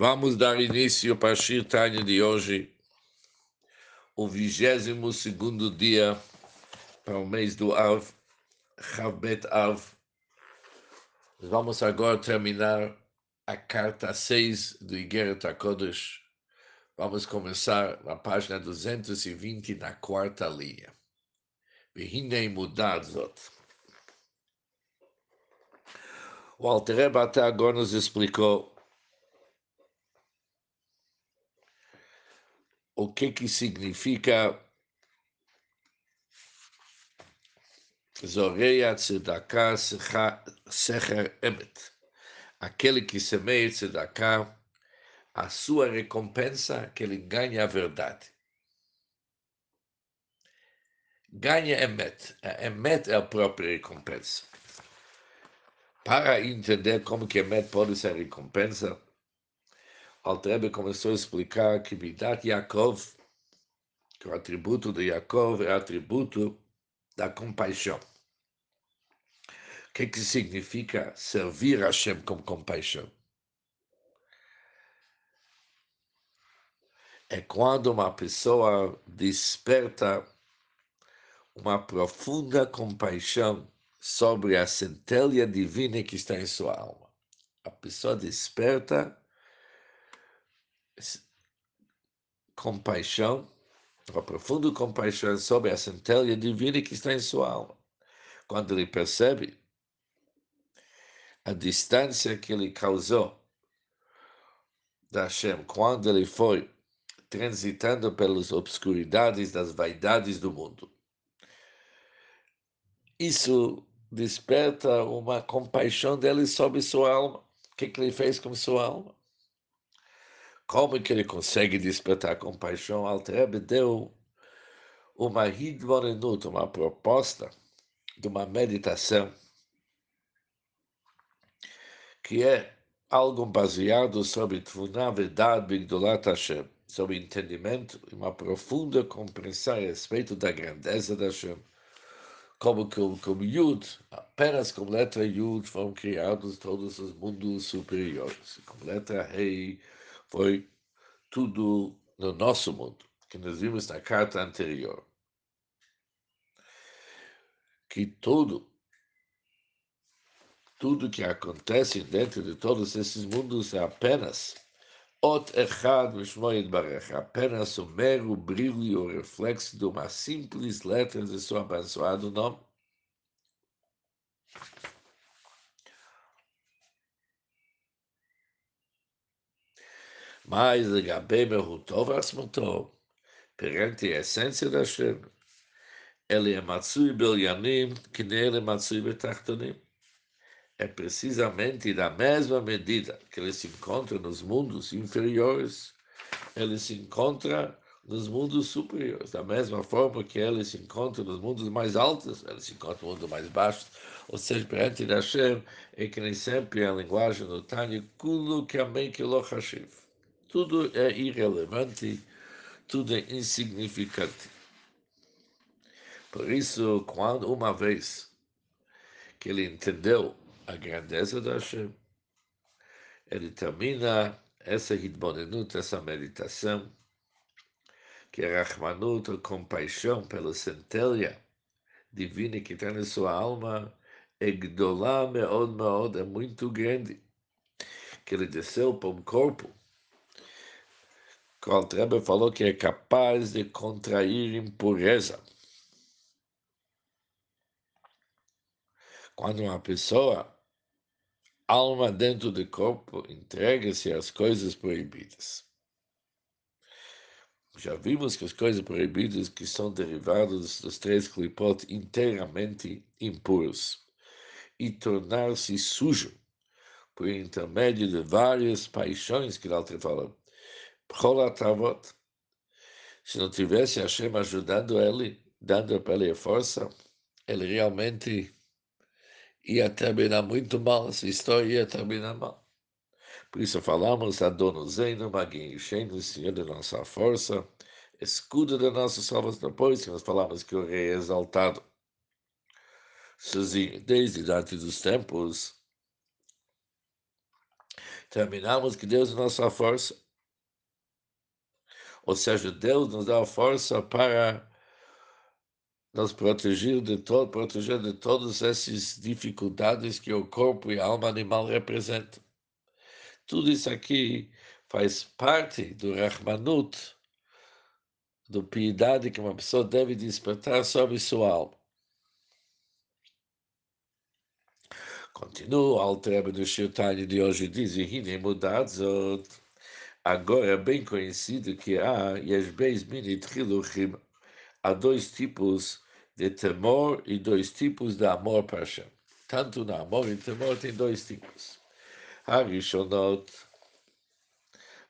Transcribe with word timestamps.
Vamos 0.00 0.36
dar 0.36 0.60
início 0.60 1.16
para 1.16 1.32
a 1.32 1.34
Shirtanya 1.34 2.04
de 2.04 2.22
hoje, 2.22 2.72
o 4.14 4.28
22 4.28 5.16
segundo 5.16 5.72
dia 5.72 6.16
para 7.04 7.18
o 7.18 7.26
mês 7.26 7.56
do 7.56 7.74
Av, 7.74 8.08
Chavbet 8.80 9.44
Av. 9.48 9.84
Vamos 11.40 11.82
agora 11.82 12.16
terminar 12.16 12.96
a 13.44 13.56
carta 13.56 14.14
6 14.14 14.74
do 14.80 14.96
Igeret 14.96 15.44
HaKodesh. 15.44 16.20
Vamos 16.96 17.26
começar 17.26 18.00
na 18.04 18.14
página 18.14 18.60
220, 18.60 19.74
na 19.74 19.94
quarta 19.94 20.46
linha. 20.46 20.92
Behinei 21.92 22.48
mudad 22.48 23.02
zot. 23.02 23.34
O 26.56 26.68
Altereba 26.68 27.24
até 27.24 27.42
agora 27.42 27.74
nos 27.74 27.92
explicou 27.92 28.77
o 32.98 33.12
que 33.12 33.30
que 33.30 33.46
significa 33.48 34.58
Zoreia 38.26 38.96
Tzedakah 38.96 39.76
Secher 40.68 41.38
Emet. 41.40 41.92
Aquele 42.58 43.02
que 43.02 43.20
semeia 43.20 43.70
Tzedakah, 43.70 44.52
a 45.32 45.48
sua 45.48 45.88
recompensa, 45.88 46.90
que 46.92 47.04
ele 47.04 47.18
ganha 47.18 47.62
a 47.62 47.66
verdade. 47.66 48.26
Ganha 51.32 51.80
Emet. 51.80 52.34
A 52.42 52.64
Emet 52.64 53.08
é 53.08 53.14
a 53.14 53.22
própria 53.22 53.70
recompensa. 53.70 54.42
Para 56.04 56.40
entender 56.40 57.04
como 57.04 57.28
que 57.28 57.38
Emet 57.38 57.70
pode 57.70 57.94
ser 57.94 58.16
recompensa, 58.16 59.00
Altrebe 60.28 60.68
começou 60.68 61.12
a 61.12 61.14
explicar 61.14 61.82
que 61.82 61.96
Midat 61.96 62.46
Yaakov, 62.46 63.14
que 64.20 64.28
o 64.28 64.34
atributo 64.34 64.92
de 64.92 65.04
Yaakov 65.04 65.62
é 65.62 65.72
atributo 65.72 66.60
da 67.16 67.30
compaixão. 67.30 67.98
O 69.88 69.92
que, 69.94 70.06
que 70.06 70.20
significa 70.20 71.14
servir 71.16 71.82
a 71.82 71.86
Hashem 71.86 72.20
com 72.20 72.42
compaixão? 72.42 73.10
É 77.30 77.40
quando 77.40 77.86
uma 77.90 78.12
pessoa 78.12 79.00
desperta 79.06 80.22
uma 81.54 81.78
profunda 81.78 82.66
compaixão 82.66 83.66
sobre 83.98 84.58
a 84.58 84.66
centelha 84.66 85.46
divina 85.46 86.02
que 86.02 86.16
está 86.16 86.38
em 86.38 86.46
sua 86.46 86.78
alma. 86.78 87.08
A 87.64 87.70
pessoa 87.70 88.14
desperta 88.14 89.18
compaixão, 92.56 93.46
uma 94.10 94.22
profunda 94.22 94.70
compaixão 94.72 95.36
sobre 95.36 95.70
a 95.70 95.76
centelha 95.76 96.36
divina 96.36 96.80
que 96.82 96.94
está 96.94 97.12
em 97.12 97.20
sua 97.20 97.50
alma. 97.50 97.76
Quando 98.46 98.74
ele 98.74 98.86
percebe 98.86 99.58
a 101.44 101.52
distância 101.52 102.36
que 102.36 102.52
ele 102.52 102.70
causou 102.72 103.38
da 105.10 105.24
Hashem, 105.24 105.64
quando 105.64 106.08
ele 106.08 106.26
foi 106.26 106.70
transitando 107.30 108.12
pelas 108.12 108.52
obscuridades 108.52 109.52
das 109.52 109.72
vaidades 109.72 110.40
do 110.40 110.50
mundo. 110.50 110.90
Isso 113.18 113.86
desperta 114.10 115.04
uma 115.04 115.42
compaixão 115.42 116.18
dele 116.18 116.46
sobre 116.46 116.80
sua 116.80 117.12
alma. 117.12 117.38
O 117.72 117.76
que, 117.76 117.88
que 117.88 118.00
ele 118.00 118.12
fez 118.12 118.38
com 118.38 118.54
sua 118.54 118.84
alma? 118.84 119.17
Como 120.68 121.00
que 121.00 121.14
ele 121.14 121.24
consegue 121.24 121.78
despertar 121.78 122.36
compaixão? 122.38 123.06
Altrebe 123.06 123.58
deu 123.58 124.12
uma 125.16 125.48
hidvorenut, 125.48 126.46
uma 126.46 126.66
proposta 126.68 127.48
de 128.18 128.28
uma 128.28 128.44
meditação 128.44 129.32
que 132.22 132.42
é 132.42 132.76
algo 133.08 133.46
baseado 133.46 134.22
sobre 134.22 134.60
Tvuná, 134.60 135.10
verdade, 135.10 135.68
Bigdolat 135.68 136.26
Hashem, 136.26 136.68
sobre 136.86 137.16
entendimento 137.16 137.98
e 138.12 138.14
uma 138.14 138.34
profunda 138.34 139.02
compreensão 139.02 139.74
a 139.74 139.80
respeito 139.80 140.36
da 140.36 140.52
grandeza 140.52 141.16
da 141.16 141.26
Hashem. 141.26 141.56
Como 142.58 142.86
que 142.90 143.00
como 143.22 143.42
Yud, 143.42 143.86
apenas 144.10 144.70
com 144.70 144.84
letra 144.84 145.24
Yud 145.24 145.66
foram 145.66 145.94
criados 145.94 146.58
todos 146.58 146.98
os 146.98 147.14
mundos 147.14 147.64
superiores. 147.64 148.60
Com 148.66 148.84
letra 148.84 149.22
Rei, 149.22 149.80
foi 150.30 150.70
tudo 151.30 151.98
no 152.18 152.32
nosso 152.32 152.72
mundo, 152.72 153.04
que 153.28 153.38
nós 153.38 153.60
vimos 153.60 153.86
na 153.88 154.00
carta 154.00 154.40
anterior. 154.40 155.04
Que 157.88 158.06
tudo, 158.06 158.70
tudo 160.78 161.10
que 161.10 161.24
acontece 161.24 162.02
dentro 162.02 162.42
de 162.42 162.54
todos 162.54 162.94
esses 162.96 163.24
mundos 163.24 163.74
é 163.74 163.78
apenas 163.78 164.54
Ot 165.20 165.52
Echad 165.58 166.14
Mishmoyed 166.14 166.68
Barech, 166.68 167.12
apenas 167.12 167.76
o 167.78 167.86
mero 167.86 168.36
brilho 168.36 168.82
e 168.84 168.96
o 168.96 169.08
reflexo 169.08 169.76
de 169.76 169.84
uma 169.84 170.08
simples 170.08 170.82
letra 170.82 171.24
de 171.24 171.40
seu 171.40 171.58
abençoado 171.58 172.30
nome. 172.30 172.67
Mas 180.50 180.88
Gabé 181.02 181.44
Merutov 181.44 182.10
Asmutov, 182.10 182.90
perante 183.54 184.06
a 184.14 184.20
essência 184.20 184.70
da 184.70 184.78
Hashem, 184.78 185.20
ele 186.26 186.54
é 186.54 186.60
Matsui 186.62 187.12
Belianim, 187.12 187.92
que 188.14 188.24
nele 188.24 188.56
é 188.56 188.60
Matsui 188.60 189.02
Betartonim. 189.02 189.78
É 190.78 190.86
precisamente 190.88 191.92
da 191.92 192.08
mesma 192.08 192.62
medida 192.62 193.18
que 193.30 193.40
ele 193.40 193.52
se 193.52 193.66
encontra 193.66 194.18
nos 194.18 194.40
mundos 194.40 194.94
inferiores, 194.94 195.92
ele 196.56 196.78
se 196.78 196.94
encontra 196.94 197.78
nos 198.02 198.26
mundos 198.26 198.68
superiores. 198.68 199.32
Da 199.32 199.44
mesma 199.44 199.82
forma 199.82 200.24
que 200.24 200.38
ele 200.38 200.64
se 200.64 200.78
encontra 200.78 201.22
nos 201.22 201.40
mundos 201.42 201.68
mais 201.68 201.94
altos, 201.94 202.42
ele 202.48 202.62
se 202.62 202.72
encontra 202.72 203.06
no 203.06 203.12
mundo 203.12 203.28
mais 203.28 203.46
baixo. 203.48 203.84
Ou 204.28 204.38
seja, 204.38 204.64
perante 204.64 205.04
Hashem, 205.04 205.62
é 205.94 206.06
que 206.06 206.22
nem 206.22 206.32
sempre 206.32 206.86
a 206.86 206.92
linguagem 206.92 207.46
do 207.46 207.60
Tânia, 207.60 208.02
Kulu 208.16 208.66
Kamei 208.66 209.10
Kilo 209.10 209.42
tudo 210.48 210.90
é 210.98 211.12
irrelevante, 211.12 212.24
tudo 212.86 213.14
é 213.14 213.20
insignificante. 213.30 214.50
Por 216.32 216.50
isso, 216.50 217.04
quando 217.06 217.52
uma 217.52 217.72
vez 217.72 218.30
que 219.38 219.50
ele 219.50 219.64
entendeu 219.64 220.34
a 220.66 220.74
grandeza 220.74 221.40
da 221.40 221.54
Hashem, 221.54 221.94
ele 223.30 223.50
termina 223.50 224.42
essa 224.60 224.94
hitbonenut, 224.94 225.76
essa 225.76 226.00
meditação, 226.00 226.90
que 228.32 228.42
é 228.42 228.62
Rahmanut, 228.62 229.30
a 229.30 229.38
compaixão 229.38 230.22
pela 230.22 230.54
centelha 230.54 231.38
divina 232.12 232.60
que 232.60 232.72
está 232.72 232.90
na 232.90 233.04
sua 233.04 233.32
alma, 233.32 233.94
é 234.40 234.50
Gdolá 234.50 235.30
Meod 235.30 235.74
Meod, 235.74 236.18
é 236.18 236.24
muito 236.24 236.70
grande, 236.70 237.22
que 238.24 238.34
ele 238.34 238.46
desceu 238.46 238.94
para 238.94 239.10
um 239.10 239.22
corpo 239.22 239.77
o 241.66 241.80
Rebbe 241.80 242.20
falou 242.20 242.52
que 242.52 242.64
é 242.64 242.72
capaz 242.72 243.52
de 243.52 243.64
contrair 243.64 244.54
impureza. 244.54 245.42
Quando 249.34 249.62
uma 249.62 249.80
pessoa, 249.80 250.56
alma 251.66 252.10
dentro 252.10 252.50
do 252.50 252.66
corpo, 252.66 253.24
entrega-se 253.28 254.12
às 254.12 254.30
coisas 254.30 254.74
proibidas. 254.74 255.66
Já 257.76 257.94
vimos 257.94 258.34
que 258.34 258.44
as 258.44 258.52
coisas 258.52 258.82
proibidas 258.82 259.48
que 259.48 259.66
são 259.66 259.92
derivadas 259.92 260.80
dos 260.80 260.98
três 260.98 261.28
clipot 261.28 261.86
inteiramente 261.88 263.06
impuros 263.20 264.04
e 264.78 264.90
tornar-se 264.90 265.78
sujo 265.78 266.36
por 267.14 267.28
intermédio 267.28 268.08
de 268.08 268.20
várias 268.22 268.86
paixões 268.86 269.58
que 269.58 269.68
Alter 269.68 270.00
fala, 270.00 270.37
Se 273.24 273.38
não 273.38 273.50
tivesse 273.50 274.00
Hashem 274.00 274.34
ajudando 274.36 275.00
ele, 275.00 275.42
dando 275.60 276.00
para 276.00 276.14
ele 276.14 276.34
força, 276.34 276.88
ele 277.46 277.66
realmente 277.66 278.54
ia 279.64 279.90
terminar 279.90 280.42
muito 280.42 280.78
mal, 280.80 281.08
essa 281.08 281.26
história 281.26 281.66
ia 281.66 281.86
terminar 281.86 282.34
mal. 282.34 282.66
Por 283.50 283.62
isso 283.62 283.80
falamos, 283.80 284.42
Adonuzeno, 284.42 285.30
Maguincheino, 285.30 286.20
Senhor 286.20 286.52
da 286.52 286.64
nossa 286.64 287.04
força, 287.04 287.66
escudo 288.20 288.78
da 288.78 288.90
nossa 288.90 289.22
salvação. 289.22 289.70
Depois 289.70 290.02
que 290.04 290.10
nós 290.10 290.22
falamos 290.22 290.62
que 290.62 290.74
o 290.76 290.84
rei 290.86 291.10
é 291.10 291.14
exaltado 291.14 291.82
sozinho, 293.38 294.00
desde 294.00 294.50
antes 294.50 294.82
dos 294.82 295.00
tempos, 295.00 295.74
terminamos 298.30 298.96
que 298.96 299.06
Deus 299.06 299.32
é 299.32 299.34
nossa 299.34 299.70
força. 299.70 300.27
Ou 302.28 302.36
seja, 302.36 302.70
Deus 302.70 303.08
nos 303.08 303.24
dá 303.24 303.40
a 303.40 303.46
força 303.46 304.02
para 304.02 304.70
nos 306.12 306.30
proteger 306.30 307.00
de 307.00 307.16
todo, 307.16 307.50
proteger 307.50 308.02
de 308.02 308.12
todas 308.12 308.60
essas 308.60 309.18
dificuldades 309.18 310.20
que 310.20 310.30
o 310.34 310.46
corpo 310.46 310.92
e 310.92 311.00
a 311.00 311.06
alma 311.06 311.26
animal 311.26 311.64
representam. 311.64 312.44
Tudo 313.46 313.70
isso 313.70 313.88
aqui 313.88 314.50
faz 314.90 315.24
parte 315.24 315.94
do 315.94 316.14
Rahmanut, 316.14 317.16
do 318.46 318.62
piedade 318.62 319.30
que 319.30 319.40
uma 319.40 319.54
pessoa 319.54 319.82
deve 319.82 320.14
despertar 320.14 320.84
sobre 320.84 321.18
sua 321.18 321.48
alma. 321.48 321.78
Continua 325.32 325.96
o 325.96 325.98
Altrebe 325.98 326.52
do 326.52 326.66
Shirtani 326.66 327.24
de 327.24 327.40
hoje, 327.40 327.68
diz, 327.68 327.96
e 327.96 328.02
Hine 328.02 328.36
Mudadzot, 328.36 329.48
Agora 330.24 330.72
é 330.72 330.76
bem 330.76 331.04
conhecido 331.04 331.74
que 331.76 331.96
há 331.98 332.36
Yeshbeis 332.38 333.04
Minit 333.04 333.46
Hiluchim, 333.58 334.14
há 334.82 334.92
dois 334.92 335.30
tipos 335.32 336.02
de 336.36 336.50
temor 336.50 337.22
e 337.24 337.38
dois 337.38 337.72
tipos 337.72 338.16
de 338.16 338.26
amor 338.26 338.64
para 338.64 338.80
Hashem. 338.80 339.06
Tanto 339.46 339.84
na 339.84 340.00
amor 340.00 340.28
e 340.28 340.36
temor 340.36 340.76
tem 340.76 340.92
dois 340.92 341.26
tipos. 341.26 341.80
Harishonot, 342.46 343.50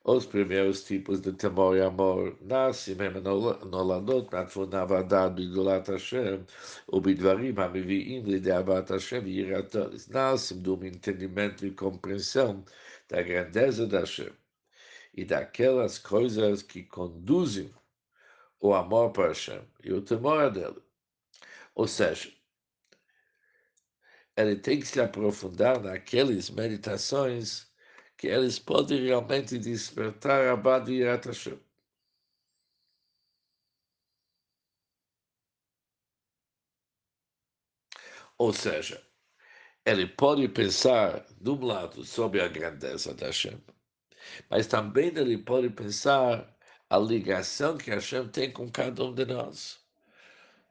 os 0.04 0.24
primeiros 0.24 0.84
tipos 0.84 1.20
de 1.20 1.32
temor 1.32 1.76
e 1.76 1.82
amor 1.82 2.38
nascem 2.40 2.94
mesmo 2.94 3.20
noladot, 3.20 4.28
na 4.70 4.82
avada 4.82 5.28
do 5.28 5.42
idolat 5.42 5.88
Hashem, 5.88 6.46
ubidvarim 6.86 7.54
hameviim 7.58 8.22
lide 8.22 8.50
avat 8.50 8.88
Hashem 8.90 9.26
e 9.26 9.40
iratolis. 9.40 10.08
Nascem 10.08 10.62
de 10.62 10.70
um 10.70 10.84
entendimento 10.84 11.66
e 11.66 11.72
compreensão 11.72 12.64
da 13.08 13.20
grandeza 13.22 13.86
da 13.86 14.00
Hashem 14.00 14.32
e 15.18 15.24
daquelas 15.24 15.98
coisas 15.98 16.62
que 16.62 16.84
conduzem 16.84 17.74
o 18.60 18.72
amor 18.72 19.10
para 19.10 19.28
Hashem 19.28 19.60
e 19.82 19.92
o 19.92 20.00
temor 20.00 20.48
dele. 20.52 20.80
Ou 21.74 21.88
seja, 21.88 22.32
ele 24.36 24.54
tem 24.54 24.78
que 24.78 24.86
se 24.86 25.00
aprofundar 25.00 25.80
naquelas 25.80 26.50
meditações 26.50 27.66
que 28.16 28.28
eles 28.28 28.60
podem 28.60 29.06
realmente 29.06 29.58
despertar 29.58 30.46
a 30.46 30.56
Bado 30.56 30.92
Yirat 30.92 31.26
Hashem. 31.26 31.58
Ou 38.38 38.52
seja, 38.52 39.04
ele 39.84 40.06
pode 40.06 40.48
pensar, 40.48 41.26
de 41.40 41.50
um 41.50 41.64
lado, 41.64 42.04
sobre 42.04 42.40
a 42.40 42.46
grandeza 42.46 43.12
da 43.12 43.26
Hashem, 43.26 43.60
mas 44.50 44.66
também 44.66 45.08
ele 45.08 45.38
pode 45.38 45.70
pensar 45.70 46.48
a 46.90 46.98
ligação 46.98 47.76
que 47.76 47.90
Hashem 47.90 48.28
tem 48.28 48.50
com 48.50 48.70
cada 48.70 49.04
um 49.04 49.14
de 49.14 49.26
nós. 49.26 49.78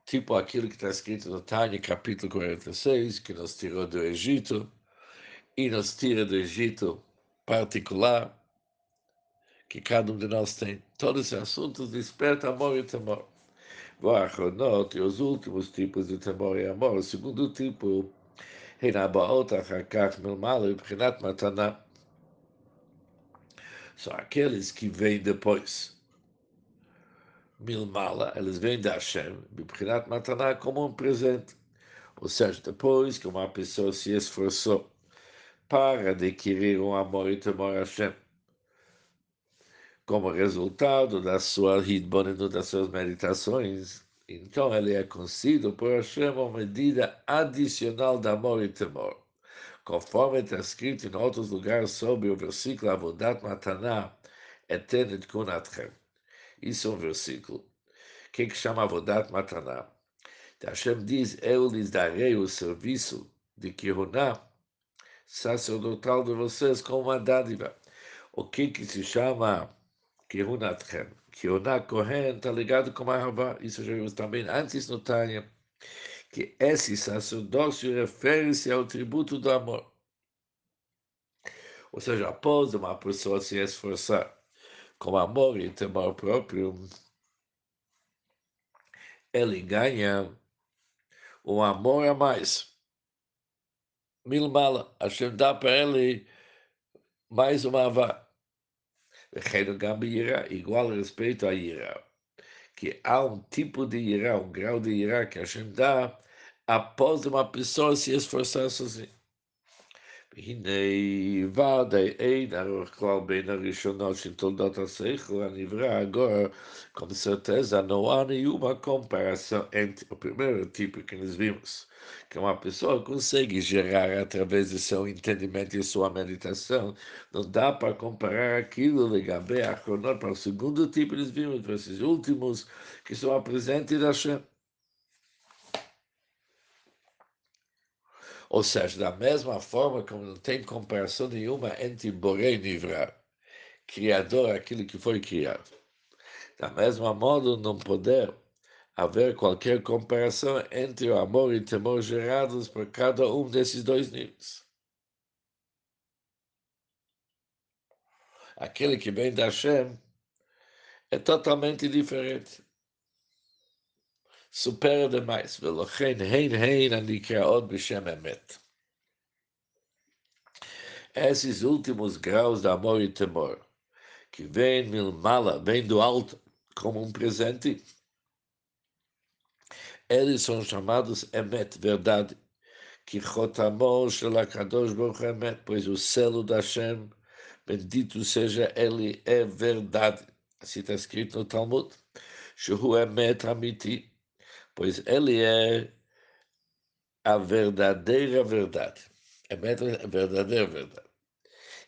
Tipo 0.06 0.36
aquilo 0.36 0.68
que 0.68 0.76
está 0.76 0.90
escrito 0.90 1.30
no 1.30 1.42
Tânia, 1.42 1.80
capítulo 1.80 2.32
46, 2.32 3.20
que 3.20 3.34
nos 3.34 3.58
tirou 3.58 3.86
do 3.86 4.00
Egito, 4.00 4.72
e 5.58 5.70
nos 5.70 5.96
tira 5.96 6.24
do 6.24 6.36
Egito 6.36 7.04
particular 7.46 8.38
que 9.68 9.82
cada 9.82 10.12
um 10.12 10.18
de 10.18 10.28
nós 10.28 10.56
tem. 10.56 10.82
Todos 10.98 11.28
esses 11.28 11.42
assuntos 11.42 11.92
despertam 11.92 12.52
amor 12.52 12.78
e 12.78 12.84
temor. 12.84 13.28
Vachonot, 14.00 14.96
e 14.96 15.02
os 15.02 15.20
últimos 15.20 15.70
tipos 15.70 16.08
de 16.08 16.18
temor 16.18 16.58
e 16.60 16.68
amor. 16.68 16.98
O 16.98 17.04
segundo 17.04 17.52
tipo, 17.52 18.10
Renabaot, 18.80 19.56
Achakach, 19.56 20.22
Milmala, 20.22 20.74
Prinat 20.76 21.22
Matana. 21.22 21.87
São 23.98 24.14
aqueles 24.14 24.72
que 24.72 24.88
vêm 24.88 25.20
depois. 25.20 25.98
Milmala, 27.60 28.32
eles 28.36 28.60
vêm 28.60 28.80
da 28.80 28.94
Hashem, 28.94 29.42
Prinat 29.66 30.08
Matana, 30.08 30.54
como 30.56 30.86
um 30.86 30.94
presente. 30.94 31.56
Ou 32.22 32.30
seja, 32.30 32.62
depois 32.62 33.18
que 33.18 33.28
uma 33.28 33.50
pessoa 33.50 33.92
se 33.92 34.16
esforçou 34.16 34.88
para 35.68 36.12
adquirir 36.12 36.80
um 36.80 36.96
amor 36.96 37.32
e 37.32 37.38
temor 37.38 37.76
a 37.76 37.80
Hashem. 37.80 38.14
Como 40.06 40.32
resultado 40.32 41.20
da 41.20 41.40
sua 41.40 41.80
hitbonenu, 41.80 42.48
das 42.48 42.68
suas 42.68 42.90
meditações, 42.90 44.06
então 44.30 44.74
ele 44.76 44.94
é 44.94 45.04
conhecido 45.04 45.74
por 45.74 45.90
Hashem 45.90 46.30
uma 46.30 46.60
medida 46.60 47.20
adicional 47.26 48.20
de 48.20 48.28
amor 48.30 48.64
e 48.64 48.70
temor. 48.70 49.27
Conforme 49.88 50.40
está 50.40 50.58
escrito 50.58 51.08
em 51.08 51.16
outros 51.16 51.50
lugares 51.50 51.92
sobre 51.92 52.30
o 52.30 52.36
versículo 52.36 52.92
Avodat 52.92 53.42
Mataná, 53.42 54.14
Etenet 54.68 55.26
Kunatchem. 55.28 55.90
Isso 56.62 56.90
é 56.90 56.92
um 56.92 56.98
versículo. 56.98 57.60
O 57.60 58.32
que, 58.34 58.48
que 58.48 58.56
chama 58.58 58.84
Avodat 58.84 59.32
Mataná? 59.32 59.88
Hashem 60.62 61.06
diz, 61.06 61.38
eu 61.42 61.70
lhes 61.70 61.90
darei 61.90 62.36
o 62.36 62.50
serviço 62.50 63.32
de 63.56 63.72
Kiruná 63.72 64.38
sacerdotal 65.26 66.22
de 66.22 66.34
vocês 66.34 66.82
com 66.82 67.00
uma 67.00 67.18
dádiva. 67.18 67.74
O 68.34 68.44
que, 68.44 68.68
que 68.68 68.84
se 68.84 69.06
chama 69.06 69.74
Kehunatchem? 70.28 71.08
Kehunat 71.32 71.88
Kohen 71.88 72.36
está 72.36 72.52
ligado 72.52 72.92
com 72.92 73.10
a 73.10 73.18
Rabá. 73.18 73.58
Isso 73.62 73.82
já 73.86 73.94
vimos 73.94 74.12
também 74.12 74.50
antes 74.50 74.90
no 74.90 75.00
Tânia, 75.00 75.50
que 76.30 76.56
esse 76.60 76.96
sacerdócio 76.98 77.94
refere-se 77.94 78.72
ao 78.72 78.86
tributo 78.86 79.40
do 79.40 79.52
amor. 79.52 79.92
Ou 81.92 82.02
seja, 82.02 82.30
após 82.30 82.74
uma 82.74 82.98
pessoa 82.98 83.42
se 83.42 83.58
esforçar 83.58 84.36
com 85.00 85.18
amor 85.18 85.60
e 85.60 85.70
temor 85.72 86.14
próprio, 86.16 86.76
ele 89.34 89.62
ganha 89.62 90.32
um 91.46 91.62
amor 91.64 92.08
a 92.08 92.14
mais 92.14 92.76
mil 94.26 94.50
mala. 94.50 94.96
Hashem 95.02 95.36
dá 95.36 95.54
para 95.54 95.72
ele 95.72 96.28
mais 97.30 97.66
uma 97.66 97.86
avá. 97.86 98.28
Reino 99.36 99.78
Gambira, 99.78 100.52
igual 100.54 100.90
respeito 100.90 101.48
a 101.48 101.54
Ira. 101.54 102.07
Que 102.78 103.02
há 103.04 103.26
um 103.26 103.42
tipo 103.50 103.86
de 103.86 103.98
Ira, 103.98 104.38
um 104.40 104.50
grau 104.52 104.80
de 104.80 104.92
Ira 104.92 105.26
que 105.28 105.38
Hashem 105.40 105.72
dá 105.74 106.18
após 106.68 107.26
uma 107.26 107.50
pessoa 107.52 107.96
se 107.96 108.14
esforçar 108.16 108.70
sozinha. 108.70 109.17
והנה 110.37 110.71
ודאי 111.55 112.09
אין 112.09 112.55
ארוך 112.55 112.89
כלל 112.89 113.21
בין 113.27 113.51
הראשונות 113.51 114.17
של 114.17 114.35
תולדות 114.35 114.79
השכל 114.79 115.43
הנברא 115.43 116.03
agora, 116.03 116.51
com 116.95 117.11
certeza 117.11 117.83
não 117.83 118.11
há 118.11 118.25
nenhuma 118.25 118.75
comparação 118.75 119.69
entre 119.73 120.07
o 120.11 120.17
primeiro 120.17 120.65
tipo 120.67 121.03
que 121.03 121.17
nós 121.17 121.35
vimos, 121.37 121.87
que 122.31 122.39
uma 122.39 122.57
pessoa 122.57 123.03
consegue 123.03 123.61
gerar 123.61 124.11
através 124.19 124.71
do 124.71 124.79
seu 124.79 125.07
entendimento 125.07 125.77
e 125.77 125.83
sua 125.83 126.09
meditação, 126.09 126.95
não 127.33 127.43
dá 127.51 127.71
para 127.73 127.93
comparar 127.95 128.59
aquilo 128.59 129.15
ligado 129.15 129.53
a 129.53 129.75
Cronot 129.75 130.19
para 130.19 130.33
o 130.33 130.37
segundo 130.37 130.87
tipo 130.89 131.11
que 131.15 131.21
nós 131.21 131.31
vimos, 131.31 131.61
para 131.61 131.75
esses 131.75 132.01
últimos 132.01 132.67
que 133.05 133.15
são 133.15 133.37
a 133.37 133.43
presente 133.43 133.99
da 133.99 134.07
Hashem. 134.09 134.41
Ou 138.50 138.64
seja, 138.64 139.00
da 139.00 139.12
mesma 139.12 139.60
forma 139.60 140.04
como 140.04 140.24
não 140.24 140.38
tem 140.38 140.64
comparação 140.64 141.28
nenhuma 141.28 141.70
entre 141.82 142.12
Borei 142.12 142.56
e 142.56 142.58
Nivra, 142.58 143.16
Criador, 143.88 144.56
aquilo 144.56 144.86
que 144.86 144.98
foi 144.98 145.20
criado. 145.20 145.72
Da 146.58 146.70
mesma 146.70 147.14
modo, 147.14 147.58
não 147.58 147.78
poder 147.78 148.34
haver 148.96 149.36
qualquer 149.36 149.84
comparação 149.84 150.64
entre 150.72 151.10
o 151.10 151.18
amor 151.18 151.54
e 151.54 151.58
o 151.58 151.66
temor 151.66 152.02
gerados 152.02 152.68
por 152.68 152.88
cada 152.92 153.28
um 153.32 153.50
desses 153.50 153.84
dois 153.84 154.12
níveis. 154.12 154.66
Aquele 158.58 158.98
que 158.98 159.12
vem 159.12 159.34
da 159.34 159.46
Hashem 159.46 159.98
é 161.12 161.20
totalmente 161.20 161.88
diferente 161.88 162.67
supera 164.57 165.09
demais, 165.09 165.59
ולכן 165.63 166.21
הן 166.21 166.55
הן 166.55 166.93
הנקראות 166.93 167.69
בשם 167.69 168.09
אמת. 168.09 168.59
Esses 171.15 171.63
últimos 171.63 172.17
graus 172.17 172.63
de 172.63 172.69
amor 172.69 173.03
e 173.03 173.09
temor, 173.09 173.59
que 174.31 174.45
vêm 174.45 174.91
mala, 175.13 175.59
vêm 175.59 175.87
do 175.87 176.01
alto, 176.01 176.41
como 176.75 177.03
um 177.03 177.13
presente, 177.13 177.83
eles 180.09 180.43
são 180.43 180.63
chamados 180.63 181.25
Emet, 181.33 181.79
verdade, 181.79 182.37
que 183.07 183.21
Chotamor 183.21 184.11
shel 184.11 184.39
HaKadosh 184.39 184.93
Baruch 184.95 185.23
Emet, 185.23 185.63
pois 185.65 185.87
o 185.89 185.97
selo 185.97 186.43
da 186.43 186.57
Hashem, 186.57 187.09
bendito 187.67 188.23
seja 188.25 188.73
ele, 188.77 189.23
é 189.25 189.45
verdade. 189.45 190.27
Assim 190.61 190.81
está 190.81 190.95
escrito 190.95 191.39
no 191.39 191.45
Talmud. 191.45 191.95
Shehu 192.57 192.97
Emet 192.97 193.47
Amiti, 193.47 194.13
pois 194.78 195.02
ele 195.08 195.42
é 195.42 195.92
a 197.24 197.36
verdadeira 197.40 198.44
verdade. 198.44 199.02
É 199.50 199.56
a 199.56 200.08
verdadeira 200.08 200.68
verdade. 200.68 201.10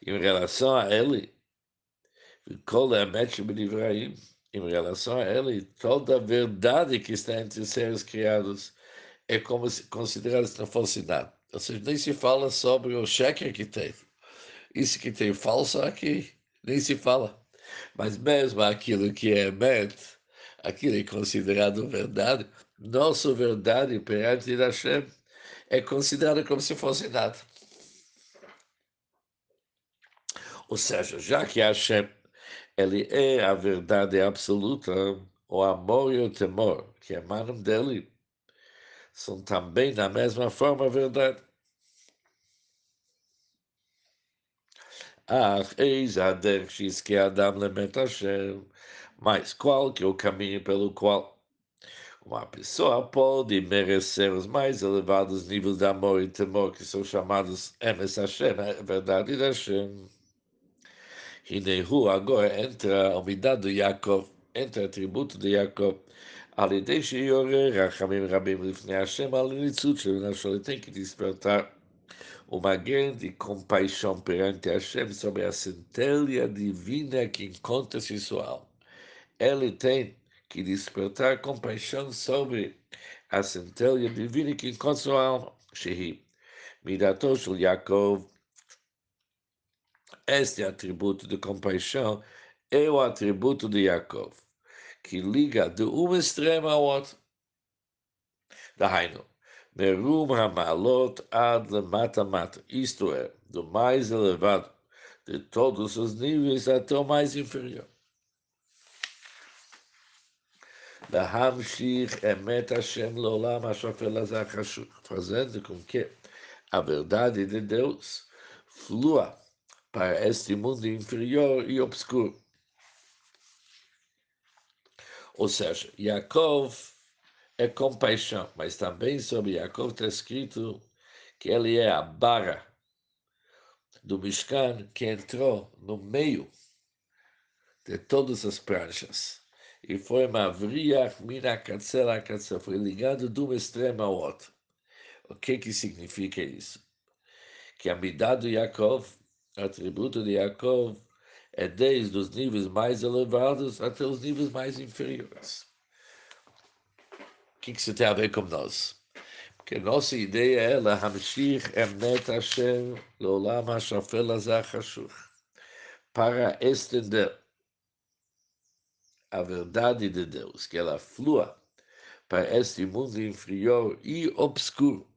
Em 0.05 0.17
relação 0.17 0.75
a 0.75 0.91
ele, 0.91 1.31
em 4.53 4.69
relação 4.69 5.19
a 5.19 5.23
ele, 5.23 5.61
toda 5.79 6.15
a 6.15 6.19
verdade 6.19 6.99
que 6.99 7.13
está 7.13 7.39
entre 7.39 7.61
os 7.61 7.69
seres 7.69 8.01
criados 8.01 8.73
é 9.27 9.37
como 9.37 9.69
se 9.69 9.83
considerada 9.83 10.47
se 10.47 10.57
não 10.57 10.65
fosse 10.65 11.03
nada. 11.03 11.31
Ou 11.53 11.59
seja, 11.59 11.79
nem 11.85 11.95
se 11.95 12.11
fala 12.11 12.49
sobre 12.49 12.95
o 12.95 13.05
cheque 13.05 13.51
que 13.53 13.65
tem. 13.65 13.93
Isso 14.73 14.97
que 14.97 15.11
tem 15.11 15.31
falso 15.31 15.79
aqui, 15.83 16.31
nem 16.63 16.79
se 16.79 16.95
fala. 16.95 17.39
Mas 17.95 18.17
mesmo 18.17 18.63
aquilo 18.63 19.13
que 19.13 19.31
é 19.31 19.51
met, 19.51 19.95
aquilo 20.63 20.95
é 20.95 21.03
considerado 21.03 21.87
verdade, 21.87 22.49
nossa 22.79 23.33
verdade 23.33 23.99
perante 23.99 24.55
Hashem 24.55 25.05
é 25.69 25.81
considerada 25.81 26.43
como 26.43 26.61
se 26.61 26.75
fosse 26.75 27.09
nada. 27.09 27.37
Ou 30.69 30.77
seja, 30.77 31.19
já 31.19 31.45
que 31.45 31.59
Hashem 31.61 32.09
ele 32.77 33.07
é 33.11 33.43
a 33.43 33.53
verdade 33.53 34.21
absoluta, 34.21 34.91
o 35.47 35.63
amor 35.63 36.13
e 36.13 36.19
o 36.19 36.29
temor 36.31 36.93
que 37.01 37.13
emanam 37.13 37.61
dele 37.61 38.11
são 39.13 39.41
também, 39.41 39.93
da 39.93 40.09
mesma 40.09 40.49
forma, 40.49 40.89
verdade. 40.89 41.41
Ah, 45.27 45.59
eis 45.77 46.17
a 46.17 46.33
que 47.03 47.15
Adam 47.17 47.57
lemet 47.57 47.95
Hashem, 47.95 48.65
mas 49.17 49.53
qual 49.53 49.93
que 49.93 50.03
é 50.03 50.07
o 50.07 50.13
caminho 50.13 50.63
pelo 50.63 50.91
qual 50.93 51.38
uma 52.28 52.46
pessoa 52.46 53.06
pode 53.06 53.60
merecer 53.60 54.32
os 54.32 54.46
mais 54.46 54.82
elevados 54.82 55.48
níveis 55.48 55.78
de 55.78 55.86
amor 55.86 56.22
e 56.22 56.28
temor 56.28 56.72
que 56.72 56.84
são 56.84 57.04
chamados 57.04 57.74
Emes 57.80 58.16
Hashem, 58.16 58.54
a 58.58 58.82
verdade 58.82 59.36
de 59.36 59.42
Hashem. 59.42 60.06
Hinehu 61.50 62.08
agora 62.08 62.60
entra 62.60 63.12
a 63.12 63.18
umidade 63.18 63.62
do 63.62 63.70
Yaakov, 63.70 64.28
entra 64.54 64.82
o 64.82 64.86
atributo 64.86 65.38
de 65.38 65.50
Yaakov, 65.50 65.96
על 66.56 66.72
ידי 66.72 67.02
שיעורר 67.02 67.72
רחמים 67.72 68.26
רבים 68.28 68.62
לפני 68.62 68.96
השם 68.96 69.34
על 69.34 69.50
הניצוץ 69.50 70.00
של 70.00 70.28
נפשו, 70.28 70.54
ele 70.54 70.60
tem 70.60 70.80
que 70.80 70.90
despertar 70.90 71.74
uma 72.48 72.76
grande 72.76 73.30
compaixão 73.32 74.20
perante 74.20 74.68
Hashem 74.68 75.12
sobre 75.12 75.44
a 75.44 75.50
centelha 75.50 76.48
divina 76.48 77.26
que 77.26 77.46
encontra-se 77.46 78.14
em 78.14 78.18
sua 78.18 78.46
alma. 78.46 78.66
Ele 79.40 79.72
tem 79.72 80.14
que 80.49 80.63
despertar 80.63 81.41
compaixão 81.41 82.11
sobre 82.11 82.75
a 83.29 83.43
centelha 83.43 84.09
divina 84.09 84.55
que 84.55 84.69
encontra 84.69 85.03
sua 85.03 85.23
alma. 85.23 85.53
Shehi, 85.73 86.25
Midato 86.83 87.35
shel 87.35 87.55
Yaakov, 87.57 88.25
este 90.27 90.63
atributo 90.63 91.27
de 91.27 91.37
compaixão 91.37 92.23
é 92.71 92.89
o 92.89 92.99
atributo 92.99 93.69
de 93.69 93.83
Yaakov, 93.85 94.33
que 95.03 95.21
liga 95.21 95.69
de 95.69 95.83
um 95.83 96.15
extremo 96.15 96.67
ao 96.67 96.83
outro. 96.83 97.17
Dahainu, 98.77 99.25
Merum 99.75 100.33
Hamalot 100.33 101.21
ad 101.31 101.69
mata 101.83 102.23
mata, 102.23 102.63
isto 102.69 103.13
é, 103.13 103.31
do 103.49 103.63
mais 103.63 104.09
elevado 104.09 104.71
de 105.25 105.39
todos 105.39 105.97
os 105.97 106.15
níveis 106.15 106.67
até 106.67 106.97
o 106.97 107.03
mais 107.03 107.35
inferior. 107.35 107.87
Lahamshir 111.11 112.23
Emet 112.23 112.69
Hashem 112.69 113.15
Lolam 113.15 113.61
Fazendo 115.03 115.61
com 115.63 115.83
que 115.83 116.07
a 116.71 116.81
verdade 116.81 117.47
de 117.47 117.61
Deus 117.61 118.27
flua 118.67 119.35
para 119.91 120.27
este 120.27 120.55
mundo 120.55 120.87
inferior 120.87 121.67
e 121.67 121.81
obscuro. 121.81 122.39
Ou 125.33 125.47
seja, 125.47 125.91
Yaakov 125.97 126.75
é 127.57 127.67
compaixão, 127.67 128.47
mas 128.55 128.77
também 128.77 129.17
sobre 129.17 129.53
Yaakov 129.53 129.91
está 129.91 130.05
escrito 130.05 130.79
que 131.39 131.49
ele 131.49 131.77
é 131.77 131.89
a 131.89 132.03
barra 132.03 132.63
do 134.03 134.19
Mishkan 134.19 134.87
que 134.93 135.05
entrou 135.05 135.73
no 135.79 135.97
meio 135.97 136.51
de 137.83 137.97
todas 137.97 138.45
as 138.45 138.59
pranchas 138.59 139.48
e 139.83 139.97
foi 139.97 140.27
Mavriach 140.27 141.23
mina 141.23 141.57
cancela 141.57 142.21
cancela, 142.21 142.59
foi 142.59 142.77
ligado 142.77 143.29
de 143.29 143.39
um 143.41 143.53
extremo 143.53 144.03
ao 144.03 144.13
outro. 144.13 144.51
O 145.29 145.35
que 145.35 145.57
que 145.57 145.73
significa 145.73 146.41
isso? 146.41 146.83
Que 147.77 147.89
a 147.89 147.95
midá 147.95 148.35
do 148.35 148.49
Yaakov, 148.49 149.07
atributo 149.55 150.23
de 150.23 150.31
Yaakov, 150.31 150.97
é 151.53 151.67
desde 151.67 152.17
os 152.17 152.29
níveis 152.29 152.67
mais 152.67 153.03
elevados 153.03 153.81
até 153.81 154.05
os 154.05 154.21
níveis 154.21 154.49
mais 154.51 154.79
inferiores. 154.79 155.67
O 157.57 157.59
que, 157.61 157.73
que 157.73 157.79
isso 157.79 157.93
tem 157.93 158.07
a 158.07 158.13
ver 158.13 158.31
com 158.31 158.41
nós? 158.41 158.99
Porque 159.57 159.79
nossa 159.79 160.15
ideia 160.15 160.61
é 160.61 160.79
Lahamshir 160.79 161.61
Emet 161.77 162.31
Hashem 162.31 162.95
Lolam 163.19 163.69
HaShafel 163.69 164.31
Azar 164.31 164.65
para 166.13 166.57
estender 166.61 167.37
a 169.31 169.41
verdade 169.41 170.09
de 170.09 170.25
Deus, 170.25 170.65
que 170.67 170.77
ela 170.77 170.97
flua 170.97 171.57
para 172.27 172.57
este 172.57 172.85
mundo 172.85 173.21
inferior 173.21 173.99
e 174.03 174.27
obscuro. 174.35 175.07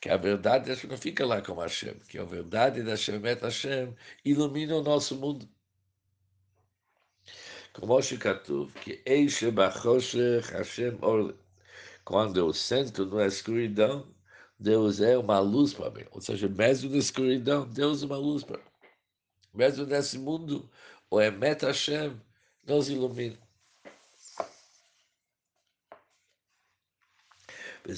Que 0.00 0.08
a 0.08 0.16
verdade 0.16 0.70
não 0.86 0.96
fica 0.96 1.26
lá 1.26 1.42
com 1.42 1.54
Hashem, 1.54 1.94
que 2.08 2.18
a 2.18 2.24
verdade 2.24 2.82
da 2.82 2.92
Hashem 2.92 3.20
Hashem 3.20 3.94
ilumina 4.24 4.76
o 4.76 4.82
nosso 4.82 5.14
mundo. 5.16 5.48
Como 7.74 8.00
Shikatuv, 8.00 8.72
que 8.80 9.02
Eixe 9.06 9.50
Bachoshech 9.50 10.52
Hashem 10.52 10.98
Orle. 11.02 11.34
Quando 12.04 12.38
eu 12.38 12.52
sento 12.52 13.06
na 13.06 13.26
escuridão, 13.26 14.12
Deus 14.58 15.00
é 15.00 15.16
uma 15.16 15.38
luz 15.38 15.74
para 15.74 15.90
mim. 15.90 16.04
Ou 16.10 16.20
seja, 16.20 16.48
mesmo 16.48 16.90
na 16.90 16.96
escuridão, 16.96 17.68
Deus 17.68 18.02
é 18.02 18.06
uma 18.06 18.16
luz 18.16 18.42
para 18.42 18.58
mim. 18.58 18.64
Mesmo 19.54 19.86
nesse 19.86 20.18
mundo, 20.18 20.68
o 21.10 21.20
Emet 21.20 21.64
Hashem 21.64 22.20
nos 22.66 22.88
ilumina. 22.88 23.38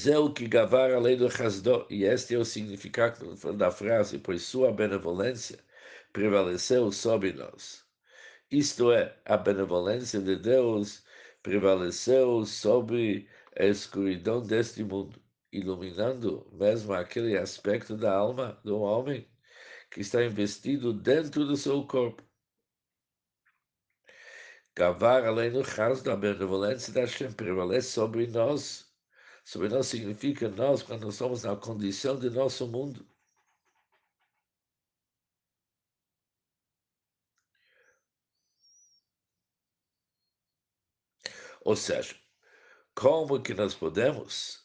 é 0.06 0.18
o 0.18 0.32
que 0.32 0.46
gavar 0.46 0.92
além 0.92 1.16
do 1.16 1.26
Hasdó, 1.26 1.86
e 1.90 2.04
este 2.04 2.34
é 2.34 2.38
o 2.38 2.44
significado 2.44 3.34
da 3.54 3.70
frase, 3.70 4.18
pois 4.18 4.42
sua 4.42 4.72
benevolência 4.72 5.58
prevaleceu 6.12 6.90
sobre 6.92 7.32
nós. 7.32 7.84
Isto 8.50 8.92
é, 8.92 9.18
a 9.24 9.36
benevolência 9.36 10.20
de 10.20 10.36
Deus 10.36 11.04
prevaleceu 11.42 12.44
sobre 12.44 13.28
a 13.58 13.64
escuridão 13.64 14.40
deste 14.42 14.84
mundo, 14.84 15.20
iluminando 15.52 16.46
mesmo 16.52 16.92
aquele 16.92 17.36
aspecto 17.36 17.96
da 17.96 18.14
alma 18.14 18.60
do 18.64 18.78
homem 18.80 19.28
que 19.90 20.00
está 20.00 20.24
investido 20.24 20.92
dentro 20.92 21.44
do 21.46 21.56
seu 21.56 21.86
corpo. 21.86 22.22
Gavar 24.76 25.24
além 25.26 25.50
do 25.52 25.60
Hasdó, 25.60 26.12
a 26.12 26.16
benevolência 26.16 26.92
da 26.92 27.00
Hashem 27.00 27.32
prevalece 27.32 27.90
sobre 27.90 28.26
nós 28.26 28.92
Sobre 29.44 29.68
nós 29.68 29.86
significa 29.86 30.48
nós 30.48 30.82
quando 30.82 31.10
somos 31.12 31.42
na 31.44 31.56
condição 31.56 32.18
de 32.18 32.30
nosso 32.30 32.66
mundo. 32.68 33.06
Ou 41.64 41.76
seja, 41.76 42.14
como 42.94 43.42
que 43.42 43.54
nós 43.54 43.74
podemos 43.74 44.64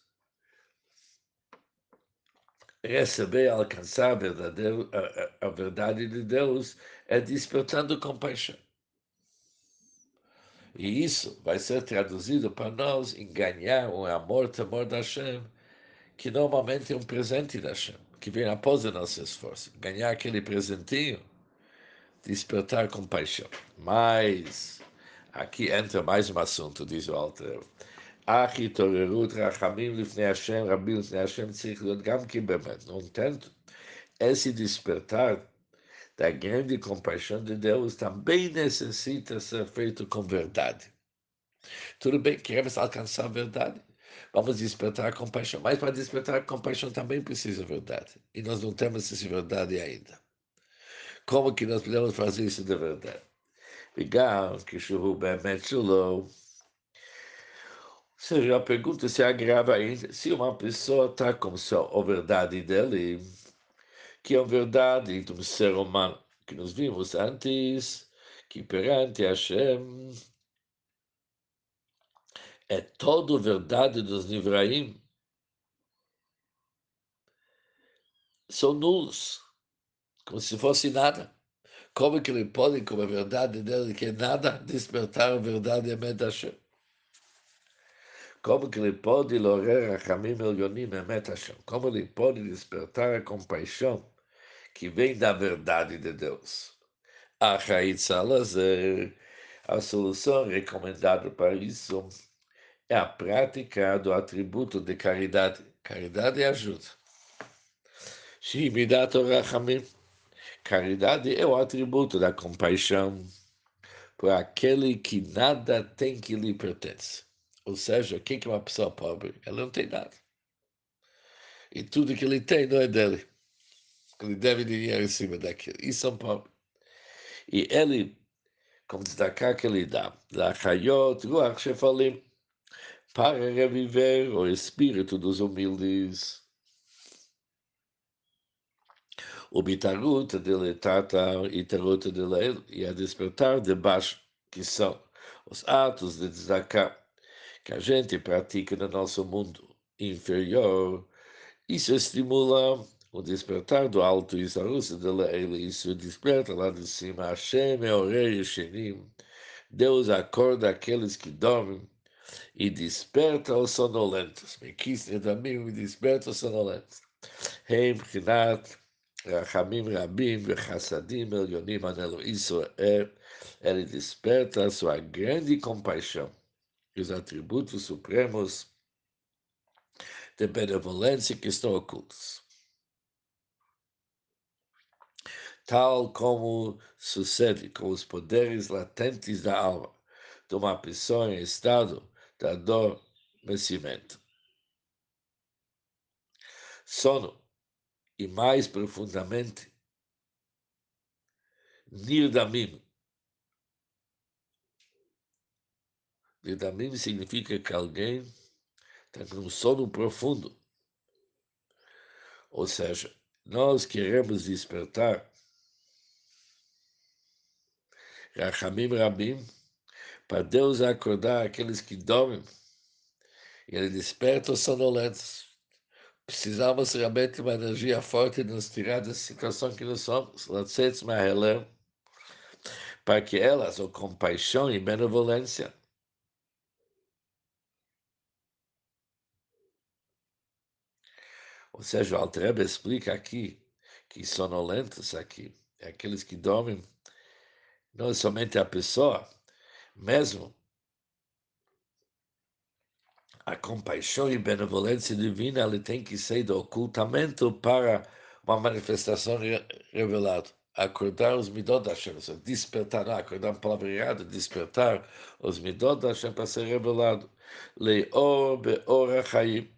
receber, 2.84 3.50
alcançar 3.50 4.18
a, 4.18 5.44
a, 5.44 5.48
a 5.48 5.50
verdade 5.50 6.08
de 6.08 6.24
Deus 6.24 6.78
é 7.08 7.20
despertando 7.20 8.00
compaixão. 8.00 8.58
E 10.77 11.05
isso 11.05 11.39
vai 11.45 11.59
ser 11.59 11.83
traduzido 11.83 12.51
para 12.51 12.71
nós 12.71 13.15
em 13.15 13.27
ganhar 13.27 13.91
um 13.91 14.07
amor, 14.07 14.49
temor 14.49 14.87
da 14.87 14.99
Hashem, 14.99 15.43
que 16.17 16.31
normalmente 16.31 16.93
é 16.93 16.97
um 16.97 17.03
presente 17.03 17.61
da 17.61 17.71
Hashem, 17.71 17.97
que 18.21 18.31
vem 18.31 18.49
após 18.49 18.85
o 18.85 18.93
nosso 18.93 19.23
esforço. 19.23 19.71
Ganhar 19.81 20.11
aquele 20.11 20.41
presentinho, 20.41 21.21
despertar 22.25 22.89
compaixão. 22.89 23.49
Mas, 23.79 24.81
aqui 25.33 25.71
entra 25.71 26.03
mais 26.03 26.31
um 26.31 26.39
assunto, 26.39 26.87
diz 26.87 27.09
o 27.09 27.15
Alter. 27.15 27.61
Achi 28.27 28.69
torerut 28.69 29.35
rachamim 29.35 29.97
lifnei 29.97 30.27
Hashem, 30.27 30.67
rabim 30.69 30.97
lifnei 30.97 31.21
Hashem, 31.21 31.51
tzich 31.51 31.83
להיות 31.83 32.03
גם 32.03 32.25
כי 32.27 32.41
No 32.87 33.01
entanto, 33.01 33.53
esse 34.21 34.53
despertar 34.53 35.43
da 36.18 36.32
grande 36.32 36.78
compaixão 36.80 37.44
de 37.44 37.56
Deus 37.56 37.96
tá 37.96 38.10
também 38.10 38.50
necessita 38.50 39.40
ser 39.40 39.68
feito 39.68 40.06
com 40.08 40.24
verdade. 40.24 40.92
Tudo 42.00 42.20
bem, 42.20 42.40
queremos 42.40 42.78
alcançar 42.78 43.26
a 43.26 43.28
verdade, 43.30 43.82
vamos 44.34 44.58
despertar 44.58 45.14
compaixão, 45.16 45.62
mas 45.62 45.78
para 45.78 45.92
despertar 45.92 46.46
compaixão 46.46 46.92
também 46.92 47.22
precisa 47.22 47.66
verdade. 47.66 48.16
E 48.34 48.42
nós 48.42 48.64
não 48.64 48.74
temos 48.74 49.12
essa 49.12 49.28
verdade 49.30 49.80
ainda. 49.80 50.20
Como 51.28 51.54
que 51.54 51.66
nós 51.66 51.84
podemos 51.84 52.16
fazer 52.16 52.46
isso 52.46 52.64
de 52.64 52.76
verdade? 52.76 53.22
Legal, 53.96 54.58
que 54.60 54.80
chuva 54.80 55.38
bem 55.38 55.60
Você 58.18 58.52
a 58.52 58.60
pergunta 58.60 59.08
se 59.10 59.24
agrava 59.24 59.76
ainda 59.76 60.12
se 60.12 60.32
uma 60.32 60.58
pessoa 60.58 61.12
está 61.12 61.34
com 61.34 61.54
a 61.54 62.04
verdade 62.04 62.62
dele 62.62 63.22
que 64.28 64.36
é 64.36 64.40
a 64.40 64.44
verdade 64.44 65.24
de 65.24 65.32
um 65.32 65.42
ser 65.42 65.74
humano 65.74 66.22
que 66.46 66.54
nós 66.54 66.74
vimos 66.74 67.16
antes, 67.16 68.12
que 68.50 68.62
perante 68.62 69.26
Hashem 69.26 70.10
é 72.68 72.82
toda 72.82 73.40
verdade 73.40 74.02
dos 74.02 74.26
Nivraim, 74.26 75.02
são 78.50 78.74
nulos, 78.74 79.42
como 80.26 80.42
se 80.42 80.58
fosse 80.58 80.90
nada. 80.90 81.34
Como 81.94 82.22
que 82.22 82.30
ele 82.30 82.44
pode, 82.44 82.82
com 82.82 83.02
a 83.02 83.06
verdade 83.06 83.64
dele, 83.64 83.94
que 83.94 84.08
é 84.08 84.12
nada, 84.12 84.60
despertar 84.60 85.32
a 85.32 85.38
verdade 85.38 85.90
Emet 85.90 86.22
Hashem? 86.22 86.54
Como 88.42 88.70
que 88.70 88.78
ele 88.78 88.92
pode 88.92 89.40
lorer 89.40 89.96
a 89.96 90.14
Hamim 90.14 90.38
Elyonim 90.38 90.94
Emet 90.94 91.30
Hashem? 91.30 91.56
Como 91.66 91.88
ele 91.88 92.08
pode 92.08 92.44
despertar 92.44 93.16
a 93.16 93.22
compaixão 93.22 94.17
que 94.78 94.90
vem 94.90 95.18
da 95.18 95.34
verdade 95.34 95.98
de 95.98 96.14
Deus? 96.14 96.72
A 97.40 97.58
Chaitz 97.58 98.04
Salazer, 98.04 99.12
a 99.68 99.82
solução 99.82 100.48
recomendada 100.48 101.32
para 101.32 101.56
isso 101.56 102.08
é 102.88 102.96
a 102.96 103.08
prática 103.08 103.98
do 103.98 104.14
atributo 104.14 104.80
de 104.80 104.96
caridade. 104.96 105.66
Caridade 105.82 106.44
ajuda. 106.44 106.86
Shimidat 108.40 109.16
Rachamim. 109.16 109.84
Caridade 110.64 111.36
é 111.36 111.46
o 111.46 111.56
atributo 111.56 112.20
da 112.20 112.32
compaixão 112.32 113.28
para 114.16 114.38
aquele 114.38 114.96
que 114.96 115.22
nada 115.22 115.84
tem 115.84 116.20
que 116.20 116.36
lhe 116.36 116.54
pertence. 116.54 117.24
Ou 117.66 117.76
seja, 117.76 118.18
o 118.18 118.20
que 118.22 118.40
é 118.46 118.48
uma 118.48 118.60
pessoa 118.60 118.92
pobre? 118.92 119.42
Ela 119.44 119.62
não 119.62 119.72
tem 119.72 119.88
nada. 119.88 120.16
E 121.72 121.84
tudo 121.84 122.16
que 122.16 122.24
ele 122.26 122.40
tem 122.40 122.68
não 122.68 122.80
é 122.80 122.88
dele. 122.88 123.28
Ele 124.22 124.36
deve 124.36 124.66
dinheiro 124.66 125.04
em 125.04 125.08
cima 125.08 125.38
daquilo. 125.38 125.78
É 125.82 126.08
um 126.08 126.18
pobre. 126.18 126.52
E 127.52 127.68
ele, 127.72 128.18
como 128.88 129.04
destacar 129.04 129.56
que 129.56 129.68
ele 129.68 129.86
dá, 129.86 130.14
Lachayot, 130.32 131.26
Ruach 131.26 131.62
Shefalim, 131.62 132.24
para 133.14 133.50
reviver 133.52 134.30
o 134.30 134.48
espírito 134.48 135.18
dos 135.18 135.40
humildes. 135.40 136.44
O 139.50 139.64
bitaruta 139.64 140.38
dele 140.38 140.74
tata 140.76 141.34
e 141.52 141.64
taruta 141.64 142.12
dele 142.12 142.64
e 142.70 142.86
a 142.86 142.92
despertar 142.92 143.62
de 143.62 143.74
baixo, 143.74 144.22
que 144.52 144.64
são 144.64 145.02
os 145.46 145.68
atos 145.68 146.20
de 146.20 146.28
desacar 146.28 146.98
que 147.64 147.74
a 147.74 147.80
gente 147.80 148.18
pratica 148.20 148.76
no 148.76 148.88
nosso 148.88 149.26
mundo 149.26 149.76
inferior. 150.00 151.08
Isso 151.68 151.94
estimula 151.94 152.86
o 153.12 153.22
despertar 153.22 153.88
do 153.90 154.02
alto, 154.02 154.38
isso 154.38 154.60
a 154.60 154.64
russa 154.64 154.98
dele, 154.98 155.58
isso 155.58 155.96
desperta 155.96 156.54
lá 156.54 156.70
de 156.70 156.86
cima. 156.88 157.28
Hashem 157.28 157.84
é 157.86 157.94
o 157.94 158.08
rei 158.08 158.44
Shenim. 158.44 159.10
Deus 159.70 160.10
acorda 160.10 160.70
aqueles 160.70 161.16
que 161.16 161.30
dormem 161.30 161.82
e 162.56 162.70
desperta 162.70 163.56
os 163.58 163.72
sonolentos. 163.72 164.58
Me 164.62 164.74
quis 164.74 165.08
e 165.08 165.20
desperta 165.72 166.30
os 166.30 166.38
sonolentos. 166.38 167.02
Rei 167.66 167.94
Brinat, 167.94 168.78
Rachamim 169.26 169.92
Rabim 169.92 170.38
Vechassadim 170.38 171.30
Elionim 171.34 171.84
Anelo 171.84 172.22
Israel, 172.22 173.10
ele 173.62 173.86
desperta 173.86 174.66
a 174.66 174.72
sua 174.72 174.98
grande 174.98 175.58
compaixão 175.58 176.32
e 176.96 177.02
os 177.02 177.12
atributos 177.12 177.84
supremos 177.84 178.68
de 180.38 180.48
benevolência 180.48 181.36
que 181.36 181.48
estão 181.48 181.74
ocultos. 181.74 182.47
Tal 185.68 186.14
como 186.14 186.80
sucede 186.98 187.70
com 187.70 187.90
os 187.90 188.06
poderes 188.06 188.70
latentes 188.70 189.44
da 189.44 189.60
alma 189.60 189.94
de 190.48 190.56
uma 190.56 190.80
pessoa 190.82 191.28
em 191.30 191.42
estado 191.42 192.10
de 192.40 192.48
adormecimento. 192.48 194.18
Sono 196.86 197.38
e 198.18 198.30
mais 198.30 198.66
profundamente, 198.66 199.70
Nirdamim. 201.92 202.82
Nirdamim 206.44 206.96
significa 206.96 207.60
que 207.60 207.74
alguém 207.74 208.22
está 209.08 209.36
com 209.36 209.50
sono 209.50 209.86
profundo. 209.90 210.58
Ou 212.50 212.66
seja, 212.66 213.14
nós 213.46 213.86
queremos 213.86 214.46
despertar 214.46 215.30
Rachamim 218.38 218.88
Rabim 218.96 219.46
para 220.28 220.44
Deus 220.44 220.82
acordar 220.82 221.46
aqueles 221.46 221.82
que 221.82 221.96
dormem. 221.96 222.44
E 223.68 223.76
ele 223.76 223.90
desperta 223.90 224.52
os 224.52 224.60
sonolentos. 224.60 225.48
Precisamos 226.26 226.94
realmente 226.94 227.36
de 227.36 227.42
uma 227.42 227.54
energia 227.54 228.02
forte 228.02 228.44
de 228.44 228.52
nos 228.54 228.70
tirar 228.70 229.00
dessa 229.00 229.14
situação 229.14 229.74
que 229.74 229.86
nós 229.86 230.02
somos, 230.02 230.48
para 233.06 233.22
que 233.22 233.40
elas, 233.40 233.80
ou 233.80 233.90
compaixão 233.90 234.70
e 234.70 234.80
benevolência, 234.80 235.74
Ou 241.78 241.84
seja, 241.84 242.18
o 242.18 242.20
Altrebe 242.20 242.64
explica 242.64 243.14
aqui 243.14 243.62
que 244.10 244.26
sonolentos 244.26 245.14
aqui, 245.14 245.56
é 245.80 245.90
aqueles 245.90 246.24
que 246.24 246.36
dormem, 246.36 246.84
não 247.98 248.10
é 248.12 248.14
somente 248.14 248.60
a 248.60 248.66
pessoa, 248.66 249.28
mesmo 249.96 250.56
a 253.46 253.56
compaixão 253.56 254.30
e 254.30 254.38
benevolência 254.38 255.16
divina 255.16 255.62
ele 255.62 255.80
tem 255.80 256.04
que 256.04 256.18
ser 256.18 256.44
do 256.44 256.60
ocultamento 256.60 257.52
para 257.52 258.04
uma 258.44 258.60
manifestação 258.60 259.40
revelada. 259.92 260.50
Acordar 260.76 261.36
os 261.36 261.50
midot 261.50 261.84
da 261.84 261.92
Hashem, 261.92 262.16
despertar, 262.44 263.10
acordar 263.10 263.52
uma 263.52 263.60
palavra 263.60 263.90
errada, 263.90 264.24
despertar 264.24 265.10
os 265.40 265.58
midot 265.60 266.00
da 266.02 266.10
Hashem 266.10 266.34
para 266.34 266.46
ser 266.46 266.66
revelado. 266.66 267.30
Leor 267.80 268.58
beor 268.58 269.26
chaim, 269.26 269.72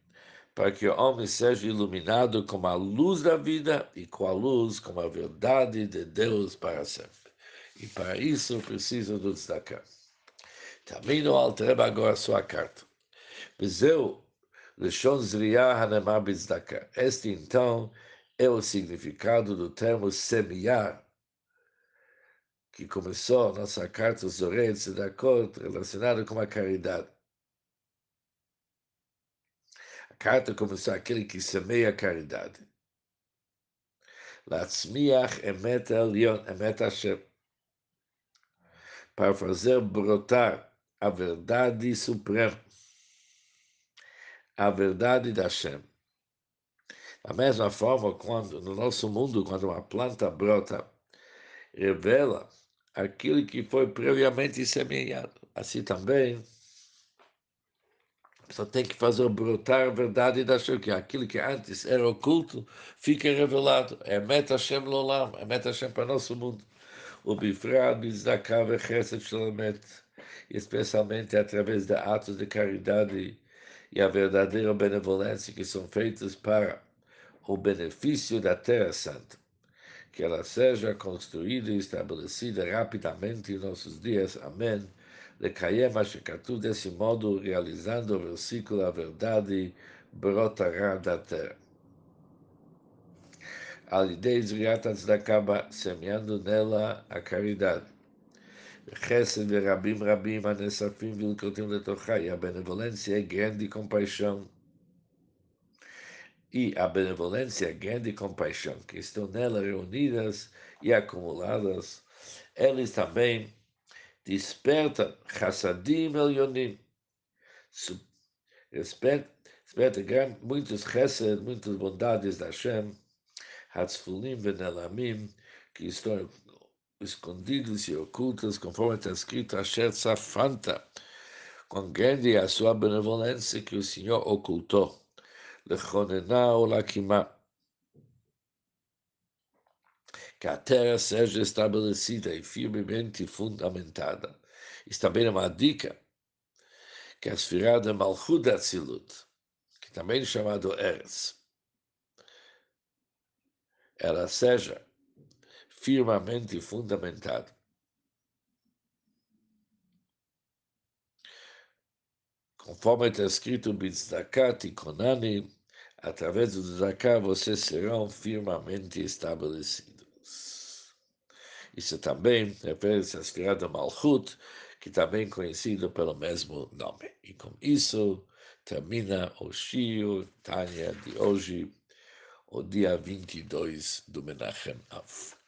para 0.56 0.72
que 0.72 0.88
o 0.88 1.00
homem 1.00 1.28
seja 1.28 1.68
iluminado 1.68 2.46
com 2.46 2.66
a 2.68 2.74
luz 2.74 3.22
da 3.22 3.38
vida 3.38 3.90
e 3.96 4.06
com 4.06 4.28
a 4.28 4.32
luz, 4.32 4.80
com 4.80 5.00
a 5.00 5.08
verdade 5.08 5.88
de 5.88 6.04
Deus 6.04 6.56
para 6.56 6.84
sempre. 6.84 7.19
E 7.80 7.88
para 7.88 8.18
isso 8.18 8.60
precisa 8.60 9.18
do 9.18 9.34
destacar. 9.34 9.84
Também 10.84 11.22
no 11.22 11.34
Altreba 11.34 11.86
agora 11.86 12.14
a 12.14 12.18
sua 12.18 12.44
carta. 12.44 12.84
Bezeu, 13.58 14.22
Leshon 14.78 15.20
Zriah 15.20 15.82
Hanemar 15.82 16.22
Bizdaka. 16.22 16.90
Este, 16.96 17.30
então, 17.30 17.92
é 18.38 18.50
o 18.50 18.62
significado 18.62 19.56
do 19.56 19.70
termo 19.70 20.12
semear, 20.12 21.06
que 22.72 22.88
começou 22.88 23.54
nossa 23.54 23.88
carta 23.88 24.28
Zorei 24.28 24.74
Tzedakot, 24.74 25.60
relacionada 25.60 26.26
com 26.26 26.40
a 26.40 26.48
caridade. 26.48 27.08
A 30.10 30.16
carta 30.16 30.54
começou 30.54 30.94
aquele 30.94 31.24
que 31.24 31.40
semeia 31.40 31.90
a 31.90 31.94
caridade. 31.94 32.60
Latzmiach 34.48 35.46
emet 35.46 35.92
elion, 35.92 36.44
emet 36.48 36.80
Hashem. 36.80 37.29
Para 39.20 39.34
fazer 39.34 39.82
brotar 39.82 40.74
a 40.98 41.10
verdade 41.10 41.94
suprema, 41.94 42.58
a 44.56 44.70
verdade 44.70 45.34
da 45.34 45.44
Hashem. 45.44 45.84
Da 47.22 47.34
mesma 47.34 47.70
forma, 47.70 48.14
quando 48.14 48.62
no 48.62 48.74
nosso 48.74 49.10
mundo, 49.10 49.44
quando 49.44 49.64
uma 49.66 49.82
planta 49.82 50.32
brota, 50.32 50.90
revela 51.74 52.50
aquilo 52.96 53.46
que 53.46 53.62
foi 53.62 53.88
previamente 53.88 54.66
semeado. 54.66 55.34
Assim 55.54 55.84
também, 55.84 56.42
só 58.50 58.66
tem 58.66 58.86
que 58.86 58.96
fazer 58.96 59.28
brotar 59.28 59.90
a 59.90 59.92
verdade 59.92 60.46
da 60.46 60.54
Hashem, 60.54 60.80
que 60.80 60.92
aquilo 60.92 61.28
que 61.28 61.40
antes 61.40 61.86
era 61.86 62.08
oculto, 62.08 62.66
fica 62.98 63.28
revelado. 63.28 64.00
É 64.06 64.18
Meta 64.18 64.54
Hashem 64.54 64.80
Lolam, 64.86 65.34
é 65.38 65.44
Meta 65.44 65.72
Hashem 65.72 65.92
para 65.92 66.06
nosso 66.06 66.34
mundo. 66.38 66.64
Especialmente 70.50 71.38
através 71.38 71.86
de 71.88 71.94
atos 71.96 72.38
de 72.38 72.46
caridade 72.46 73.40
e 73.92 74.02
a 74.02 74.08
verdadeira 74.08 74.74
benevolência 74.74 75.54
que 75.54 75.64
são 75.66 75.88
feitos 75.88 76.36
para 76.36 76.82
o 77.48 77.58
benefício 77.58 78.40
da 78.42 78.56
Terra 78.56 78.94
Santa. 78.94 79.38
que 80.12 80.24
ela 80.24 80.44
seja 80.44 80.96
construída 80.96 81.72
e 81.72 81.78
estabelecida 81.78 82.70
rapidamente 82.72 83.54
em 83.54 83.58
nossos 83.60 84.00
dias. 84.02 84.38
Amém. 84.38 84.88
Lekayem 85.40 85.86
Ashekatu, 85.98 86.58
desse 86.60 86.92
modo, 86.92 87.40
realizando 87.40 88.16
o 88.16 88.20
versículo, 88.20 88.86
a 88.86 88.92
verdade 88.92 89.74
brotará 90.12 90.98
da 90.98 91.18
terra. 91.18 91.58
Alidei 93.92 94.40
Zriat 94.44 94.84
Tzedakah, 94.84 95.72
semeando 95.72 96.38
nela 96.44 97.04
a 97.10 97.20
caridade. 97.22 97.88
Chesed 98.94 99.50
Rabim 99.50 99.98
Rabim 99.98 100.46
Anesafim 100.46 101.16
Vilkotim 101.16 101.66
Letochai, 101.66 102.30
a 102.30 102.38
benevolência 102.38 103.18
é 103.18 103.22
grande 103.24 103.68
compaixão. 103.68 104.48
E 106.54 106.76
a 106.78 106.88
benevolência, 106.88 107.74
grande 107.74 108.14
compaixão 108.14 108.78
que 108.88 109.00
estão 109.00 109.26
nela 109.26 109.60
reunidas 109.60 110.52
e 110.84 110.94
acumuladas, 110.94 112.04
eles 112.56 112.92
também 112.92 113.52
despertam 114.24 115.18
chassadim 115.28 116.16
elionim, 116.16 116.78
desperta, 118.72 119.32
desperta 119.66 120.38
muitos 120.44 120.84
chesed, 120.84 121.42
muitas 121.42 121.76
bondades 121.76 122.38
da 122.38 122.46
Hashem, 122.48 122.94
Hatzfulim 123.74 124.36
Benelamim, 124.36 125.34
que 125.74 125.86
estão 125.88 126.30
escondidos 127.00 127.88
e 127.88 127.96
ocultos, 127.96 128.58
conforme 128.58 128.96
está 128.96 129.12
escrito, 129.12 129.58
Asher 129.58 129.94
Safanta, 129.94 130.86
com 131.68 131.92
grande 131.92 132.36
a 132.36 132.48
sua 132.48 132.74
benevolência 132.74 133.62
que 133.62 133.76
o 133.76 133.84
Senhor 133.84 134.28
ocultou. 134.28 135.06
Lechonená 135.66 136.56
Olakimá, 136.56 137.32
que 140.40 140.48
a 140.48 140.58
terra 140.58 140.98
seja 140.98 141.42
estabelecida 141.42 142.34
e 142.34 142.42
firmemente 142.42 143.28
fundamentada. 143.28 144.40
Isso 144.88 145.02
também 145.02 145.26
é 145.26 145.30
uma 145.30 145.48
dica 145.48 146.00
que 147.22 147.30
é 147.30 147.34
a 147.34 147.36
esfirada 147.36 147.94
Malchut 147.94 148.50
Atzilut, 148.50 149.26
que 149.82 149.92
também 149.92 150.22
é 150.22 150.26
chamado 150.26 150.74
Eretz, 150.80 151.39
ela 154.00 154.28
seja 154.28 154.82
firmemente 155.70 156.60
fundamentada. 156.62 157.56
Conforme 162.58 163.10
está 163.10 163.24
escrito, 163.24 163.74
Bitzdakat 163.74 164.72
Konani, 164.72 165.50
através 165.98 166.54
do 166.54 166.62
Zaká 166.62 167.20
vocês 167.20 167.62
serão 167.62 168.10
firmemente 168.10 169.02
estabelecidos. 169.02 170.96
Isso 171.76 171.98
também 171.98 172.56
refere-se 172.64 173.18
à 173.18 173.22
esfera 173.22 173.56
do 173.56 173.70
Malchut, 173.70 174.38
que 174.80 174.90
também 174.90 175.26
é 175.26 175.30
conhecido 175.30 175.90
pelo 175.90 176.16
mesmo 176.16 176.70
nome. 176.74 177.12
E 177.24 177.34
com 177.34 177.54
isso 177.62 178.24
termina 178.66 179.34
o 179.40 179.52
Shio 179.52 180.28
Tânia 180.44 180.94
de 180.94 181.18
hoje, 181.18 181.74
o 182.52 182.64
dia 182.64 182.98
22 182.98 184.04
do 184.08 184.24
Menachem 184.24 184.78
Av. 184.90 185.39